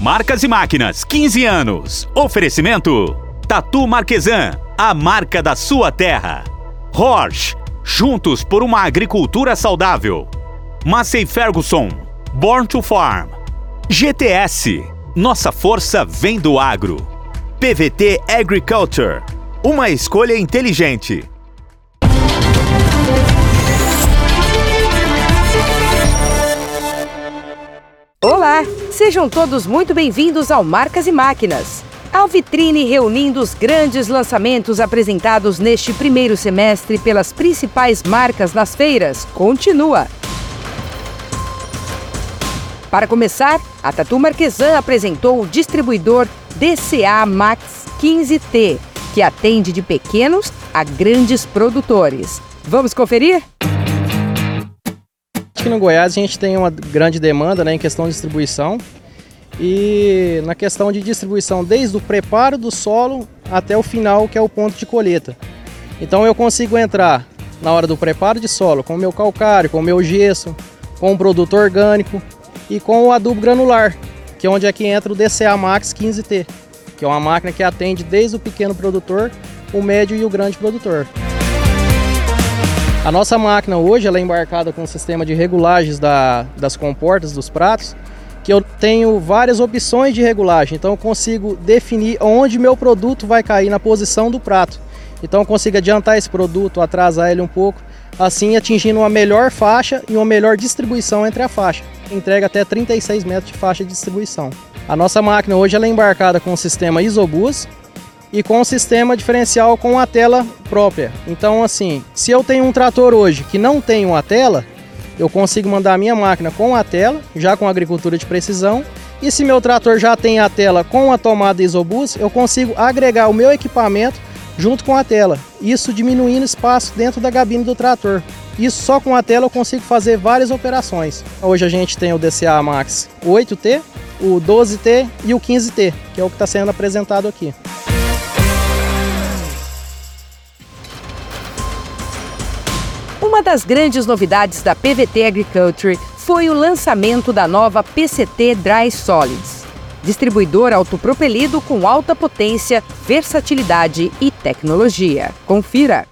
[0.00, 2.08] Marcas e Máquinas, 15 anos.
[2.14, 3.16] Oferecimento:
[3.48, 6.44] Tatu Marquesan, a marca da sua terra.
[6.94, 10.28] Horsch, juntos por uma agricultura saudável.
[10.86, 11.88] Massey Ferguson,
[12.32, 13.28] Born to Farm.
[13.88, 14.84] GTS,
[15.16, 16.96] nossa força vem do agro.
[17.58, 19.20] PVT Agriculture,
[19.64, 21.28] uma escolha inteligente.
[28.24, 31.84] Olá, sejam todos muito bem-vindos ao Marcas e Máquinas.
[32.12, 39.24] A vitrine reunindo os grandes lançamentos apresentados neste primeiro semestre pelas principais marcas nas feiras
[39.34, 40.08] continua.
[42.90, 48.80] Para começar, a Tatu Marquesan apresentou o distribuidor DCA Max 15T,
[49.14, 52.42] que atende de pequenos a grandes produtores.
[52.64, 53.44] Vamos conferir?
[55.58, 58.78] Aqui no Goiás a gente tem uma grande demanda né, em questão de distribuição
[59.58, 64.40] e na questão de distribuição desde o preparo do solo até o final que é
[64.40, 65.36] o ponto de colheita.
[66.00, 67.26] Então eu consigo entrar
[67.60, 70.54] na hora do preparo de solo com o meu calcário, com o meu gesso,
[71.00, 72.22] com o produto orgânico
[72.70, 73.96] e com o adubo granular,
[74.38, 76.46] que é onde é que entra o DCA Max 15T,
[76.96, 79.32] que é uma máquina que atende desde o pequeno produtor,
[79.72, 81.04] o médio e o grande produtor.
[83.08, 87.32] A nossa máquina hoje ela é embarcada com um sistema de regulagens da, das comportas
[87.32, 87.96] dos pratos,
[88.44, 93.42] que eu tenho várias opções de regulagem, então eu consigo definir onde meu produto vai
[93.42, 94.78] cair na posição do prato.
[95.22, 97.80] Então eu consigo adiantar esse produto, atrasar ele um pouco,
[98.18, 101.82] assim atingindo uma melhor faixa e uma melhor distribuição entre a faixa.
[102.12, 104.50] Entrega até 36 metros de faixa de distribuição.
[104.86, 107.66] A nossa máquina hoje ela é embarcada com o sistema Isobus,
[108.32, 111.12] e com o sistema diferencial com a tela própria.
[111.26, 114.64] Então, assim, se eu tenho um trator hoje que não tem uma tela,
[115.18, 118.84] eu consigo mandar a minha máquina com a tela, já com agricultura de precisão.
[119.20, 123.28] E se meu trator já tem a tela com a tomada Isobus, eu consigo agregar
[123.28, 124.20] o meu equipamento
[124.56, 125.38] junto com a tela.
[125.60, 128.22] Isso diminuindo espaço dentro da gabine do trator.
[128.58, 131.24] Isso só com a tela eu consigo fazer várias operações.
[131.40, 133.80] Hoje a gente tem o DCA Max 8T,
[134.20, 137.54] o 12T e o 15T, que é o que está sendo apresentado aqui.
[143.20, 149.64] Uma das grandes novidades da PVT Agriculture foi o lançamento da nova PCT Dry Solids,
[150.04, 155.32] distribuidor autopropelido com alta potência, versatilidade e tecnologia.
[155.46, 156.06] Confira.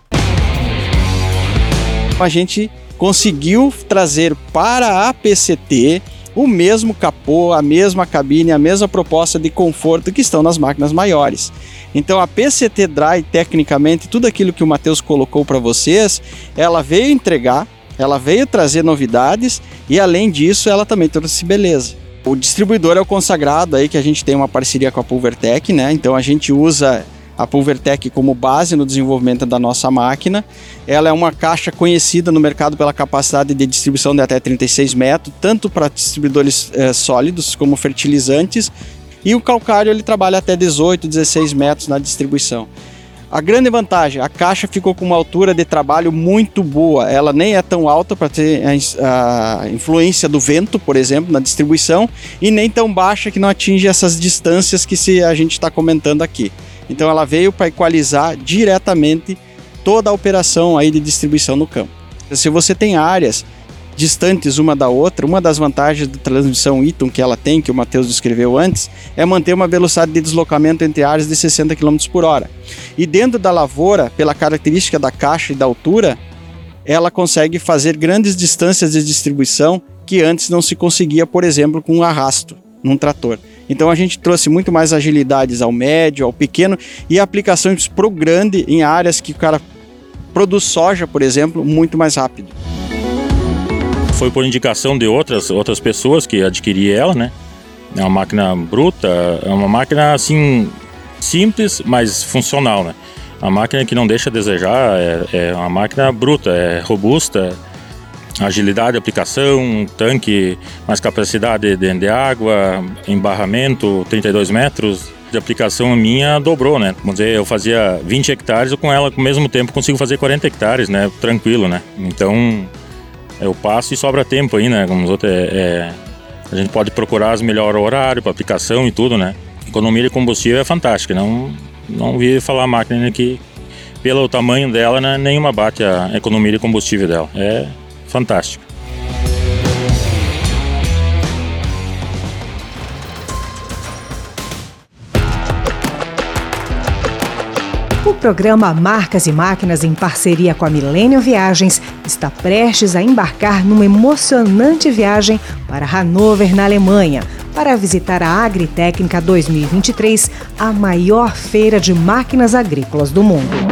[2.18, 2.68] A gente
[2.98, 6.02] conseguiu trazer para a PCT
[6.36, 10.92] o mesmo capô, a mesma cabine, a mesma proposta de conforto que estão nas máquinas
[10.92, 11.50] maiores.
[11.94, 16.20] Então a PCT Dry, tecnicamente, tudo aquilo que o Matheus colocou para vocês,
[16.54, 17.66] ela veio entregar,
[17.98, 21.96] ela veio trazer novidades e além disso ela também trouxe beleza.
[22.22, 25.72] O distribuidor é o consagrado aí que a gente tem uma parceria com a Pulvertec,
[25.72, 25.90] né?
[25.92, 30.44] Então a gente usa a Pulvertec como base no desenvolvimento da nossa máquina.
[30.86, 35.34] Ela é uma caixa conhecida no mercado pela capacidade de distribuição de até 36 metros,
[35.40, 38.70] tanto para distribuidores eh, sólidos como fertilizantes
[39.26, 42.68] e o calcário ele trabalha até 18, 16 metros na distribuição.
[43.28, 47.10] A grande vantagem, a caixa ficou com uma altura de trabalho muito boa.
[47.10, 51.40] Ela nem é tão alta para ter a, a, influência do vento, por exemplo, na
[51.40, 52.08] distribuição,
[52.40, 56.22] e nem tão baixa que não atinge essas distâncias que se a gente está comentando
[56.22, 56.52] aqui.
[56.88, 59.36] Então ela veio para equalizar diretamente
[59.84, 61.90] toda a operação aí de distribuição no campo.
[62.32, 63.44] Se você tem áreas
[63.96, 67.74] distantes uma da outra, uma das vantagens da transmissão Eaton que ela tem, que o
[67.74, 72.24] Matheus descreveu antes, é manter uma velocidade de deslocamento entre áreas de 60 km por
[72.24, 72.50] hora.
[72.96, 76.18] E dentro da lavoura, pela característica da caixa e da altura,
[76.84, 81.96] ela consegue fazer grandes distâncias de distribuição que antes não se conseguia, por exemplo, com
[81.96, 83.38] um arrasto num trator.
[83.68, 86.78] Então a gente trouxe muito mais agilidades ao médio, ao pequeno
[87.10, 89.60] e aplicações para o grande em áreas que o cara
[90.32, 92.48] produz soja, por exemplo, muito mais rápido
[94.16, 97.30] foi por indicação de outras, outras pessoas que adquiri ela, né?
[97.94, 99.08] É uma máquina bruta,
[99.42, 100.70] é uma máquina assim
[101.20, 102.94] simples, mas funcional, né?
[103.40, 107.54] A máquina que não deixa a desejar, é, é uma máquina bruta, é robusta,
[108.40, 116.38] agilidade de aplicação, tanque, mais capacidade de, de água, embarramento, 32 metros, de aplicação minha
[116.38, 116.94] dobrou, né?
[116.98, 120.46] Vamos dizer, eu fazia 20 hectares, com ela, com o mesmo tempo, consigo fazer 40
[120.46, 121.10] hectares, né?
[121.20, 121.82] Tranquilo, né?
[121.98, 122.66] Então,
[123.40, 124.86] eu passo e sobra tempo aí, né?
[124.86, 125.92] Como os outros, é, é,
[126.50, 129.34] a gente pode procurar os melhores horários para aplicação e tudo, né?
[129.66, 131.14] Economia de combustível é fantástica.
[131.14, 131.50] Não,
[131.88, 133.40] não vi falar a máquina que,
[134.02, 137.28] pelo tamanho dela, né, nenhuma bate a economia de combustível dela.
[137.34, 137.66] É
[138.08, 138.64] Fantástico.
[148.06, 153.64] O programa Marcas e Máquinas, em parceria com a Millennium Viagens, está prestes a embarcar
[153.64, 161.80] numa emocionante viagem para Hanover, na Alemanha, para visitar a Agritécnica 2023, a maior feira
[161.80, 163.65] de máquinas agrícolas do mundo.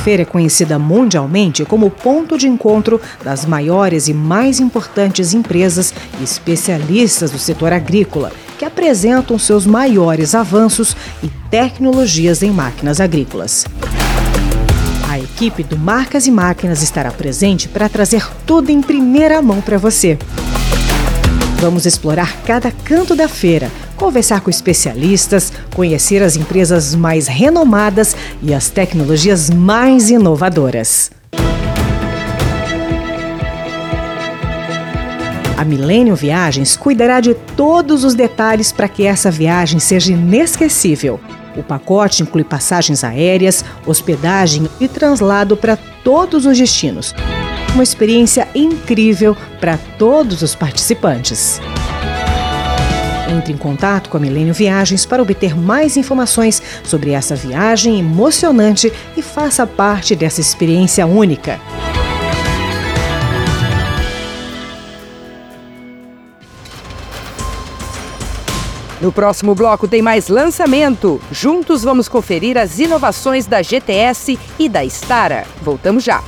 [0.00, 6.24] Feira é conhecida mundialmente como ponto de encontro das maiores e mais importantes empresas e
[6.24, 13.66] especialistas do setor agrícola, que apresentam seus maiores avanços e tecnologias em máquinas agrícolas.
[15.08, 19.76] A equipe do Marcas e Máquinas estará presente para trazer tudo em primeira mão para
[19.76, 20.16] você.
[21.60, 28.54] Vamos explorar cada canto da feira, conversar com especialistas, conhecer as empresas mais renomadas e
[28.54, 31.10] as tecnologias mais inovadoras.
[35.54, 41.20] A Millennium Viagens cuidará de todos os detalhes para que essa viagem seja inesquecível.
[41.54, 47.14] O pacote inclui passagens aéreas, hospedagem e translado para todos os destinos.
[47.72, 51.60] Uma experiência incrível para todos os participantes.
[53.30, 58.92] Entre em contato com a Milênio Viagens para obter mais informações sobre essa viagem emocionante
[59.16, 61.60] e faça parte dessa experiência única.
[69.00, 71.22] No próximo bloco tem mais lançamento.
[71.30, 75.46] Juntos vamos conferir as inovações da GTS e da Stara.
[75.62, 76.20] Voltamos já.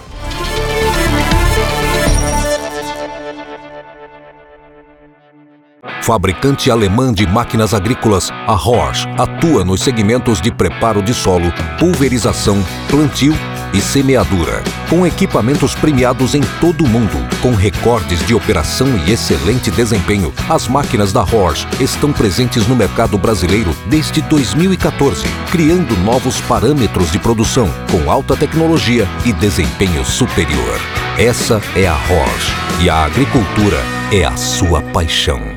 [6.02, 12.60] Fabricante alemã de máquinas agrícolas, a Horsch atua nos segmentos de preparo de solo, pulverização,
[12.90, 13.32] plantio
[13.72, 19.70] e semeadura, com equipamentos premiados em todo o mundo, com recordes de operação e excelente
[19.70, 20.34] desempenho.
[20.50, 25.22] As máquinas da Horsch estão presentes no mercado brasileiro desde 2014,
[25.52, 30.80] criando novos parâmetros de produção com alta tecnologia e desempenho superior.
[31.16, 32.52] Essa é a Horsch
[32.82, 33.78] e a agricultura
[34.10, 35.51] é a sua paixão.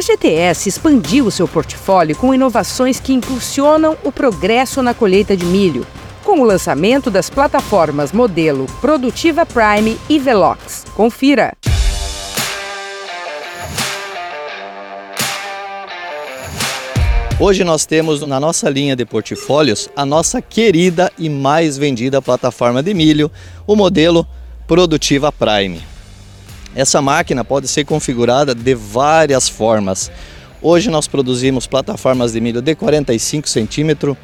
[0.00, 5.86] GTS expandiu seu portfólio com inovações que impulsionam o progresso na colheita de milho,
[6.24, 10.84] com o lançamento das plataformas modelo Produtiva Prime e Velox.
[10.94, 11.52] Confira!
[17.38, 22.82] Hoje nós temos na nossa linha de portfólios a nossa querida e mais vendida plataforma
[22.82, 23.30] de milho,
[23.66, 24.26] o modelo
[24.66, 25.95] Produtiva Prime.
[26.76, 30.10] Essa máquina pode ser configurada de várias formas.
[30.60, 34.14] Hoje nós produzimos plataformas de milho de 45 centímetros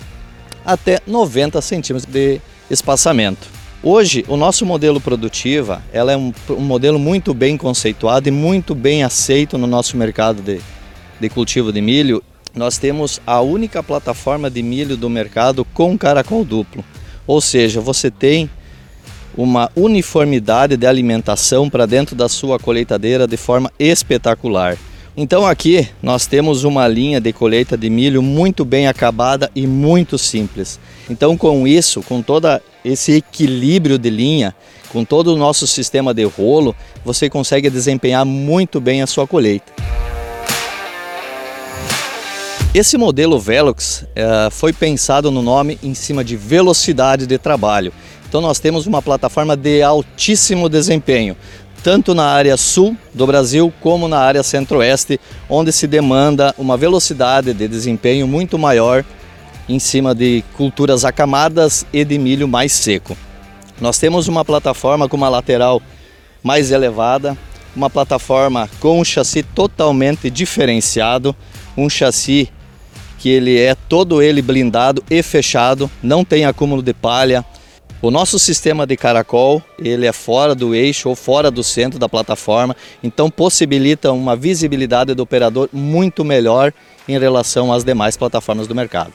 [0.63, 3.49] até 90 centímetros de espaçamento.
[3.83, 8.75] Hoje, o nosso modelo produtiva ela é um, um, modelo muito bem conceituado e muito
[8.75, 10.61] bem aceito no nosso mercado de,
[11.19, 12.23] de cultivo de milho.
[12.55, 16.85] Nós temos a única plataforma de milho do mercado com caracol duplo.
[17.27, 18.51] Ou seja, você tem
[19.37, 24.77] uma uniformidade de alimentação para dentro da sua colheitadeira de forma espetacular.
[25.17, 30.17] Então aqui nós temos uma linha de colheita de milho muito bem acabada e muito
[30.17, 30.81] simples.
[31.09, 32.49] Então com isso, com todo
[32.85, 34.55] esse equilíbrio de linha,
[34.89, 36.75] com todo o nosso sistema de rolo,
[37.05, 39.73] você consegue desempenhar muito bem a sua colheita.
[42.75, 47.93] Esse modelo Velox é, foi pensado no nome em cima de velocidade de trabalho.
[48.33, 51.37] Então nós temos uma plataforma de altíssimo desempenho,
[51.85, 55.21] tanto na área sul do Brasil como na área centro-oeste,
[55.51, 59.05] onde se demanda uma velocidade de desempenho muito maior
[59.69, 63.15] em cima de culturas acamadas e de milho mais seco.
[63.79, 65.83] Nós temos uma plataforma com uma lateral
[66.43, 67.37] mais elevada,
[67.77, 71.37] uma plataforma com um chassi totalmente diferenciado,
[71.77, 72.49] um chassi
[73.19, 77.45] que ele é todo ele blindado e fechado, não tem acúmulo de palha.
[78.03, 82.09] O nosso sistema de caracol, ele é fora do eixo ou fora do centro da
[82.09, 86.73] plataforma, então possibilita uma visibilidade do operador muito melhor
[87.07, 89.13] em relação às demais plataformas do mercado.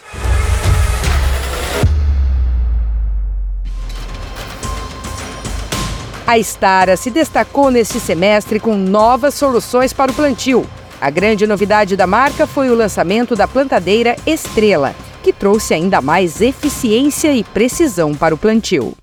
[6.26, 10.66] A Stara se destacou neste semestre com novas soluções para o plantio.
[11.02, 14.96] A grande novidade da marca foi o lançamento da plantadeira Estrela,
[15.28, 18.94] que trouxe ainda mais eficiência e precisão para o plantio.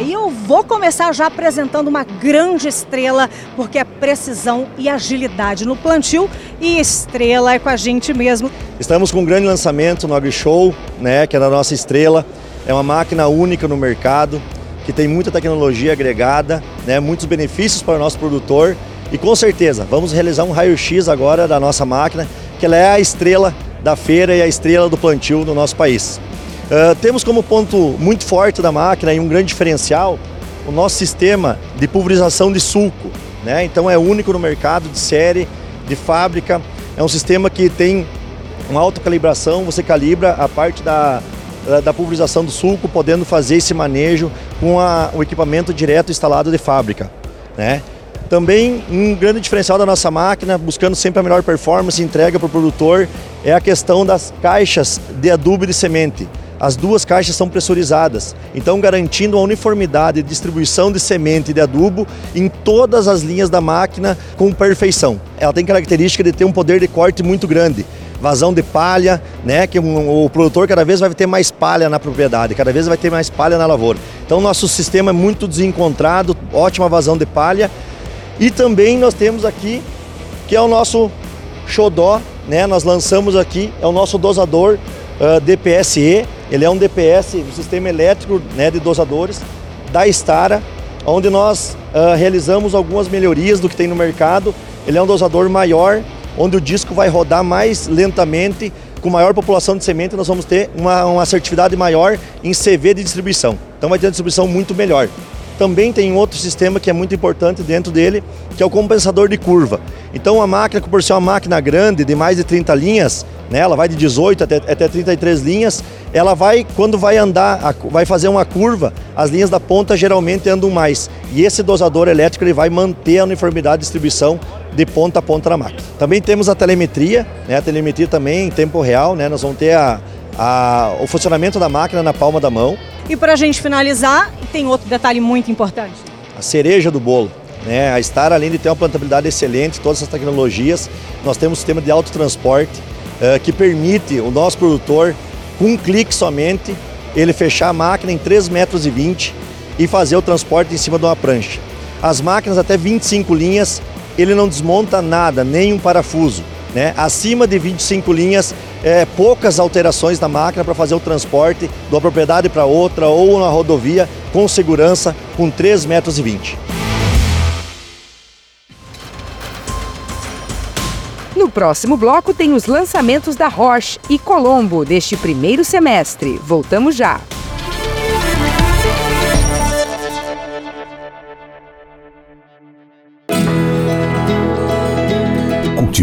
[0.00, 5.74] E eu vou começar já apresentando uma grande estrela, porque é precisão e agilidade no
[5.74, 6.30] plantio
[6.60, 8.48] e estrela é com a gente mesmo.
[8.78, 12.24] Estamos com um grande lançamento no AgriShow, né, que é da nossa estrela.
[12.64, 14.40] É uma máquina única no mercado,
[14.86, 18.76] que tem muita tecnologia agregada, né, muitos benefícios para o nosso produtor
[19.10, 22.28] e com certeza, vamos realizar um raio-x agora da nossa máquina,
[22.60, 26.20] que ela é a estrela da feira e a estrela do plantio no nosso país.
[26.70, 30.18] Uh, temos como ponto muito forte da máquina e um grande diferencial
[30.68, 33.10] o nosso sistema de pulverização de sulco.
[33.42, 33.64] Né?
[33.64, 35.48] Então é único no mercado, de série,
[35.86, 36.60] de fábrica.
[36.96, 38.06] É um sistema que tem
[38.68, 41.22] uma autocalibração, você calibra a parte da,
[41.82, 44.30] da pulverização do sulco, podendo fazer esse manejo
[44.60, 47.10] com a, o equipamento direto instalado de fábrica.
[47.56, 47.82] Né?
[48.28, 52.46] Também um grande diferencial da nossa máquina, buscando sempre a melhor performance e entrega para
[52.46, 53.08] o produtor,
[53.42, 56.28] é a questão das caixas de adubo e de semente.
[56.60, 61.60] As duas caixas são pressurizadas, então garantindo a uniformidade de distribuição de semente e de
[61.60, 65.20] adubo em todas as linhas da máquina com perfeição.
[65.38, 67.86] Ela tem característica de ter um poder de corte muito grande,
[68.20, 69.68] vazão de palha, né?
[69.68, 73.10] Que o produtor cada vez vai ter mais palha na propriedade, cada vez vai ter
[73.10, 73.98] mais palha na lavoura.
[74.26, 77.70] Então nosso sistema é muito desencontrado, ótima vazão de palha
[78.40, 79.82] e também nós temos aqui,
[80.46, 81.10] que é o nosso
[81.66, 82.66] xodó, né?
[82.66, 84.78] Nós lançamos aqui, é o nosso dosador
[85.20, 86.24] uh, DPSE.
[86.50, 89.40] Ele é um DPS, um sistema elétrico né, de dosadores
[89.92, 90.62] da Stara,
[91.04, 94.54] onde nós uh, realizamos algumas melhorias do que tem no mercado.
[94.86, 96.00] Ele é um dosador maior,
[96.38, 100.70] onde o disco vai rodar mais lentamente, com maior população de semente, nós vamos ter
[100.76, 103.58] uma, uma assertividade maior em CV de distribuição.
[103.76, 105.08] Então vai ter uma distribuição muito melhor
[105.58, 108.22] também tem outro sistema que é muito importante dentro dele,
[108.56, 109.80] que é o compensador de curva.
[110.14, 113.74] Então a máquina, por ser uma máquina grande, de mais de 30 linhas, né, ela
[113.74, 118.44] vai de 18 até, até 33 linhas, ela vai, quando vai andar, vai fazer uma
[118.44, 121.10] curva, as linhas da ponta geralmente andam mais.
[121.32, 124.38] E esse dosador elétrico ele vai manter a uniformidade de distribuição
[124.72, 125.80] de ponta a ponta da máquina.
[125.98, 129.72] Também temos a telemetria, né, a telemetria também em tempo real, né, nós vamos ter
[129.72, 130.00] a,
[130.38, 132.78] a, o funcionamento da máquina na palma da mão.
[133.08, 135.94] E para a gente finalizar, tem outro detalhe muito importante.
[136.38, 137.30] A cereja do bolo.
[137.66, 137.92] Né?
[137.92, 140.88] A Star, além de ter uma plantabilidade excelente, todas essas tecnologias,
[141.24, 142.80] nós temos um sistema de autotransporte
[143.20, 145.14] uh, que permite o nosso produtor,
[145.58, 146.74] com um clique somente,
[147.16, 149.34] ele fechar a máquina em 3,20 metros e, 20
[149.78, 151.58] e fazer o transporte em cima de uma prancha.
[152.00, 153.82] As máquinas até 25 linhas,
[154.16, 156.44] ele não desmonta nada, nem um parafuso.
[156.74, 156.94] Né?
[156.96, 162.00] Acima de 25 linhas, é, poucas alterações na máquina para fazer o transporte de uma
[162.00, 166.18] propriedade para outra ou na rodovia com segurança com 3,20 metros.
[171.36, 176.38] No próximo bloco tem os lançamentos da Roche e Colombo deste primeiro semestre.
[176.42, 177.20] Voltamos já.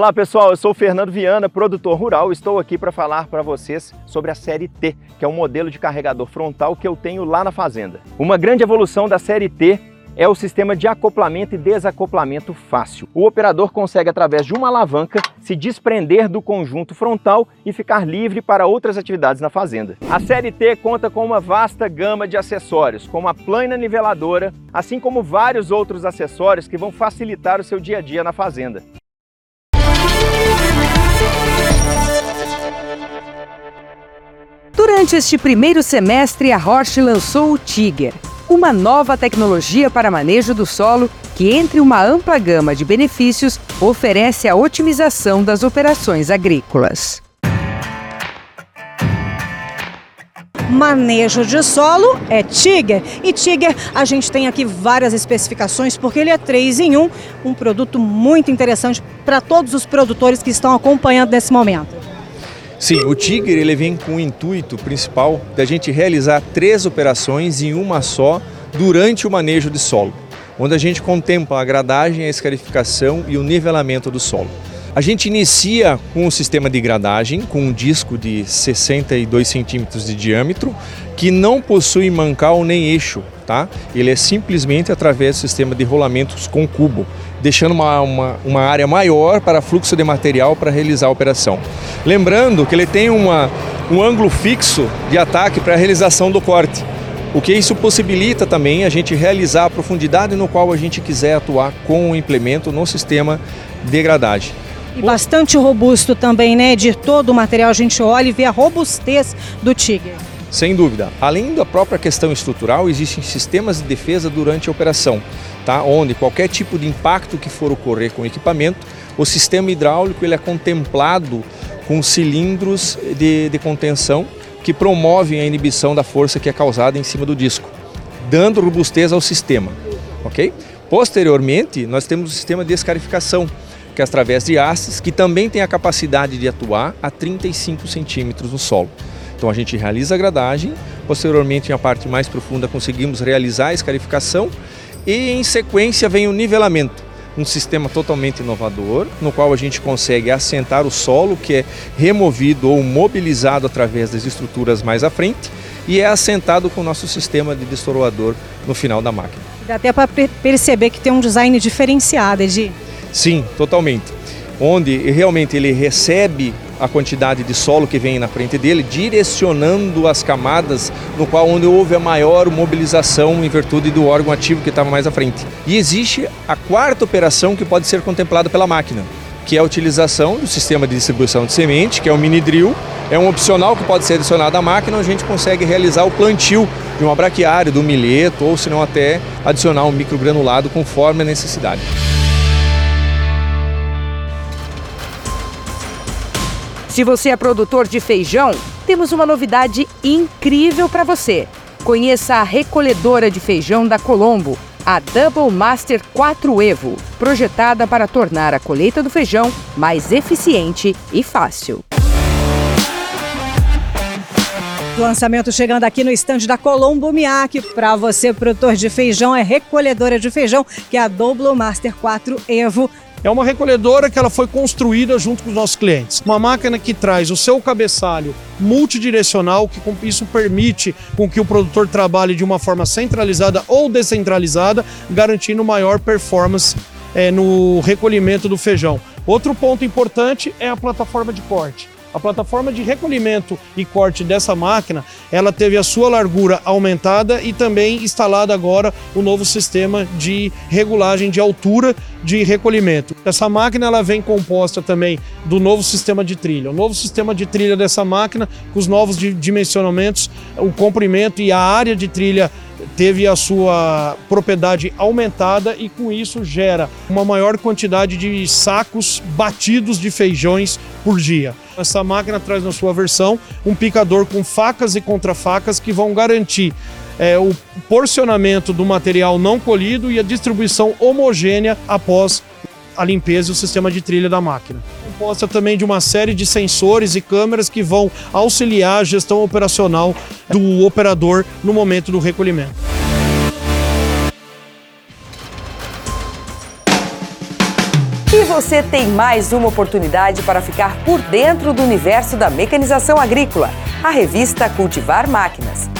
[0.00, 2.32] Olá pessoal, eu sou o Fernando Viana, produtor rural.
[2.32, 5.78] Estou aqui para falar para vocês sobre a série T, que é um modelo de
[5.78, 8.00] carregador frontal que eu tenho lá na fazenda.
[8.18, 9.78] Uma grande evolução da série T
[10.16, 13.10] é o sistema de acoplamento e desacoplamento fácil.
[13.12, 18.40] O operador consegue, através de uma alavanca, se desprender do conjunto frontal e ficar livre
[18.40, 19.98] para outras atividades na fazenda.
[20.08, 24.98] A série T conta com uma vasta gama de acessórios, como a plana niveladora, assim
[24.98, 28.82] como vários outros acessórios que vão facilitar o seu dia a dia na fazenda.
[34.74, 38.14] Durante este primeiro semestre, a Roche lançou o Tiger,
[38.48, 44.48] uma nova tecnologia para manejo do solo que, entre uma ampla gama de benefícios, oferece
[44.48, 47.22] a otimização das operações agrícolas.
[50.70, 53.02] manejo de solo é Tiger.
[53.22, 57.10] E Tiger, a gente tem aqui várias especificações, porque ele é 3 em 1,
[57.44, 61.99] um produto muito interessante para todos os produtores que estão acompanhando nesse momento.
[62.80, 67.74] Sim, o Tiger ele vem com o intuito principal da gente realizar três operações em
[67.74, 68.40] uma só
[68.72, 70.14] durante o manejo de solo,
[70.58, 74.48] onde a gente contempla a gradagem, a escarificação e o nivelamento do solo.
[74.96, 80.14] A gente inicia com um sistema de gradagem, com um disco de 62 centímetros de
[80.14, 80.74] diâmetro,
[81.18, 83.68] que não possui mancal nem eixo, tá?
[83.94, 87.06] Ele é simplesmente através do sistema de rolamentos com cubo,
[87.42, 91.58] deixando uma, uma, uma área maior para fluxo de material para realizar a operação.
[92.04, 93.50] Lembrando que ele tem uma,
[93.90, 96.84] um ângulo fixo de ataque para a realização do corte.
[97.32, 101.34] O que isso possibilita também a gente realizar a profundidade no qual a gente quiser
[101.34, 103.40] atuar com o implemento no sistema
[103.84, 104.52] de gradagem.
[104.96, 106.74] E bastante robusto também, né?
[106.74, 110.14] De todo o material a gente olha e vê a robustez do Tiger.
[110.50, 111.12] Sem dúvida.
[111.20, 115.22] Além da própria questão estrutural, existem sistemas de defesa durante a operação,
[115.64, 115.82] tá?
[115.82, 118.84] onde qualquer tipo de impacto que for ocorrer com o equipamento,
[119.16, 121.44] o sistema hidráulico ele é contemplado
[121.86, 124.26] com cilindros de, de contenção
[124.64, 127.70] que promovem a inibição da força que é causada em cima do disco,
[128.28, 129.72] dando robustez ao sistema.
[130.24, 130.52] ok?
[130.88, 133.48] Posteriormente, nós temos o sistema de escarificação,
[133.94, 138.50] que é através de hastes, que também tem a capacidade de atuar a 35 centímetros
[138.50, 138.90] no solo.
[139.40, 140.74] Então a gente realiza a gradagem,
[141.06, 144.50] posteriormente, em a parte mais profunda, conseguimos realizar a escarificação
[145.06, 147.02] e, em sequência, vem o nivelamento.
[147.38, 151.64] Um sistema totalmente inovador, no qual a gente consegue assentar o solo, que é
[151.96, 155.50] removido ou mobilizado através das estruturas mais à frente,
[155.88, 158.34] e é assentado com o nosso sistema de destoroador
[158.68, 159.42] no final da máquina.
[159.66, 160.06] Dá até para
[160.42, 162.70] perceber que tem um design diferenciado, Edi.
[163.10, 164.12] Sim, totalmente.
[164.60, 170.22] Onde realmente ele recebe a quantidade de solo que vem na frente dele, direcionando as
[170.22, 174.90] camadas no qual onde houve a maior mobilização em virtude do órgão ativo que estava
[174.90, 175.46] mais à frente.
[175.66, 179.04] E existe a quarta operação que pode ser contemplada pela máquina,
[179.46, 182.74] que é a utilização do sistema de distribuição de semente, que é o mini drill.
[183.10, 186.10] É um opcional que pode ser adicionado à máquina, onde a gente consegue realizar o
[186.10, 191.24] plantio de uma braquiária, do milheto, ou se não até adicionar um microgranulado conforme a
[191.24, 191.80] necessidade.
[197.00, 198.50] Se você é produtor de feijão,
[198.86, 201.48] temos uma novidade incrível para você.
[201.82, 208.52] Conheça a recolhedora de feijão da Colombo, a Double Master 4 Evo, projetada para tornar
[208.52, 211.82] a colheita do feijão mais eficiente e fácil.
[214.98, 217.62] Lançamento chegando aqui no estande da Colombo Miak.
[217.74, 222.36] Para você, produtor de feijão, é recolhedora de feijão, que é a Double Master 4
[222.46, 222.90] Evo.
[223.22, 226.22] É uma recolhedora que ela foi construída junto com os nossos clientes.
[226.24, 231.86] Uma máquina que traz o seu cabeçalho multidirecional, que isso permite com que o produtor
[231.86, 236.74] trabalhe de uma forma centralizada ou descentralizada, garantindo maior performance
[237.14, 238.98] é, no recolhimento do feijão.
[239.26, 241.89] Outro ponto importante é a plataforma de corte.
[242.12, 247.52] A plataforma de recolhimento e corte dessa máquina, ela teve a sua largura aumentada e
[247.52, 253.16] também instalada agora o novo sistema de regulagem de altura de recolhimento.
[253.24, 256.70] Essa máquina ela vem composta também do novo sistema de trilha.
[256.70, 261.58] O novo sistema de trilha dessa máquina, com os novos dimensionamentos, o comprimento e a
[261.58, 262.50] área de trilha
[262.96, 269.98] teve a sua propriedade aumentada e com isso gera uma maior quantidade de sacos batidos
[269.98, 271.54] de feijões por dia.
[271.76, 276.74] Essa máquina traz na sua versão um picador com facas e contrafacas que vão garantir
[277.18, 277.54] é, o
[277.88, 282.42] porcionamento do material não colhido e a distribuição homogênea após
[282.96, 284.82] a limpeza e o sistema de trilha da máquina.
[285.20, 290.16] Composta também de uma série de sensores e câmeras que vão auxiliar a gestão operacional
[290.48, 292.72] do operador no momento do recolhimento.
[298.32, 303.70] E você tem mais uma oportunidade para ficar por dentro do universo da mecanização agrícola,
[304.02, 305.99] a revista Cultivar Máquinas.